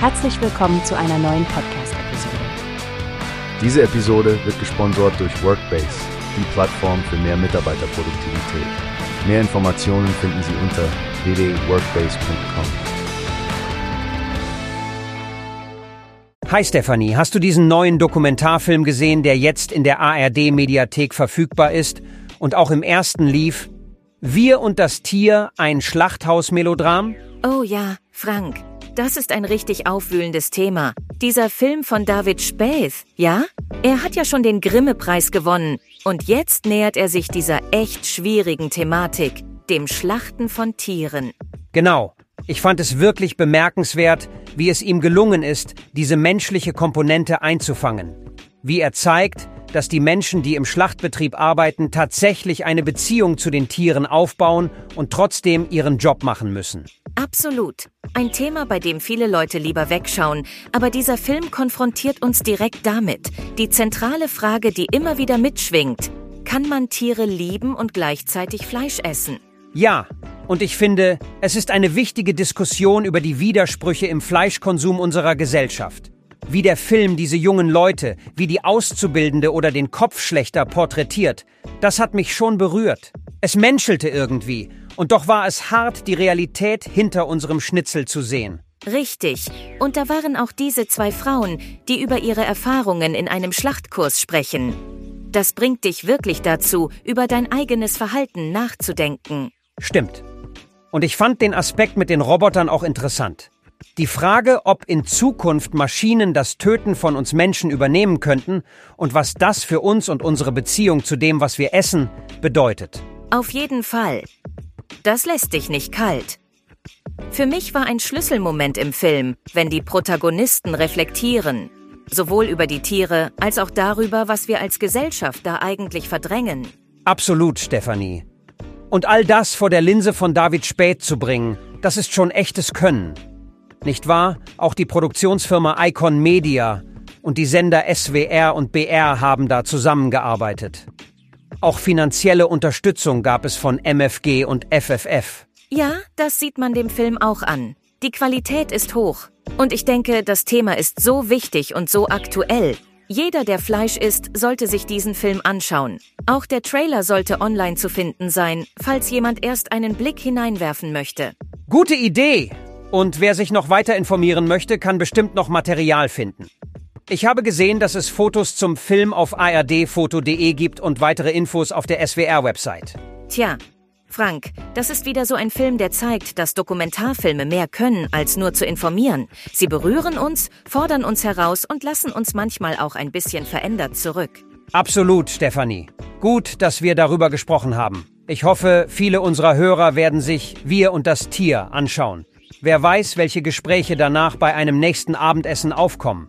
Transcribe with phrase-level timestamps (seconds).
[0.00, 2.36] Herzlich willkommen zu einer neuen Podcast-Episode.
[3.60, 5.88] Diese Episode wird gesponsert durch Workbase,
[6.36, 8.66] die Plattform für mehr Mitarbeiterproduktivität.
[9.26, 10.84] Mehr Informationen finden Sie unter
[11.24, 12.64] www.workbase.com.
[16.52, 22.02] Hi Stefanie, hast du diesen neuen Dokumentarfilm gesehen, der jetzt in der ARD-Mediathek verfügbar ist
[22.38, 23.68] und auch im ersten lief?
[24.20, 27.16] Wir und das Tier, ein Schlachthaus-Melodram?
[27.44, 28.62] Oh ja, Frank,
[28.98, 30.92] das ist ein richtig aufwühlendes Thema.
[31.22, 33.44] Dieser Film von David Späth, ja?
[33.84, 35.78] Er hat ja schon den Grimme-Preis gewonnen.
[36.02, 41.30] Und jetzt nähert er sich dieser echt schwierigen Thematik, dem Schlachten von Tieren.
[41.70, 42.14] Genau.
[42.48, 48.16] Ich fand es wirklich bemerkenswert, wie es ihm gelungen ist, diese menschliche Komponente einzufangen.
[48.64, 53.68] Wie er zeigt, dass die Menschen, die im Schlachtbetrieb arbeiten, tatsächlich eine Beziehung zu den
[53.68, 56.86] Tieren aufbauen und trotzdem ihren Job machen müssen.
[57.18, 57.88] Absolut.
[58.14, 63.32] Ein Thema, bei dem viele Leute lieber wegschauen, aber dieser Film konfrontiert uns direkt damit.
[63.58, 66.12] Die zentrale Frage, die immer wieder mitschwingt.
[66.44, 69.40] Kann man Tiere lieben und gleichzeitig Fleisch essen?
[69.74, 70.06] Ja,
[70.46, 76.12] und ich finde, es ist eine wichtige Diskussion über die Widersprüche im Fleischkonsum unserer Gesellschaft.
[76.48, 81.46] Wie der Film diese jungen Leute, wie die Auszubildende oder den Kopfschlechter porträtiert,
[81.80, 83.12] das hat mich schon berührt.
[83.40, 84.68] Es menschelte irgendwie,
[84.98, 88.60] und doch war es hart, die Realität hinter unserem Schnitzel zu sehen.
[88.84, 89.46] Richtig.
[89.78, 94.74] Und da waren auch diese zwei Frauen, die über ihre Erfahrungen in einem Schlachtkurs sprechen.
[95.30, 99.52] Das bringt dich wirklich dazu, über dein eigenes Verhalten nachzudenken.
[99.78, 100.24] Stimmt.
[100.90, 103.50] Und ich fand den Aspekt mit den Robotern auch interessant.
[103.98, 108.64] Die Frage, ob in Zukunft Maschinen das Töten von uns Menschen übernehmen könnten
[108.96, 112.10] und was das für uns und unsere Beziehung zu dem, was wir essen,
[112.40, 113.00] bedeutet.
[113.30, 114.24] Auf jeden Fall.
[115.02, 116.38] Das lässt dich nicht kalt.
[117.30, 121.70] Für mich war ein Schlüsselmoment im Film, wenn die Protagonisten reflektieren,
[122.10, 126.66] sowohl über die Tiere als auch darüber, was wir als Gesellschaft da eigentlich verdrängen.
[127.04, 128.24] Absolut, Stefanie.
[128.90, 132.72] Und all das vor der Linse von David Späth zu bringen, das ist schon echtes
[132.72, 133.14] Können.
[133.84, 134.38] Nicht wahr?
[134.56, 136.82] Auch die Produktionsfirma Icon Media
[137.22, 140.86] und die Sender SWR und BR haben da zusammengearbeitet.
[141.60, 145.46] Auch finanzielle Unterstützung gab es von MFG und FFF.
[145.70, 147.74] Ja, das sieht man dem Film auch an.
[148.04, 149.28] Die Qualität ist hoch.
[149.56, 152.76] Und ich denke, das Thema ist so wichtig und so aktuell.
[153.08, 155.98] Jeder, der Fleisch isst, sollte sich diesen Film anschauen.
[156.26, 161.32] Auch der Trailer sollte online zu finden sein, falls jemand erst einen Blick hineinwerfen möchte.
[161.68, 162.50] Gute Idee!
[162.90, 166.48] Und wer sich noch weiter informieren möchte, kann bestimmt noch Material finden.
[167.10, 171.86] Ich habe gesehen, dass es Fotos zum Film auf ardfoto.de gibt und weitere Infos auf
[171.86, 172.96] der SWR-Website.
[173.30, 173.56] Tja,
[174.06, 178.52] Frank, das ist wieder so ein Film, der zeigt, dass Dokumentarfilme mehr können, als nur
[178.52, 179.28] zu informieren.
[179.54, 184.44] Sie berühren uns, fordern uns heraus und lassen uns manchmal auch ein bisschen verändert zurück.
[184.72, 185.88] Absolut, Stefanie.
[186.20, 188.04] Gut, dass wir darüber gesprochen haben.
[188.26, 192.26] Ich hoffe, viele unserer Hörer werden sich Wir und das Tier anschauen.
[192.60, 196.28] Wer weiß, welche Gespräche danach bei einem nächsten Abendessen aufkommen.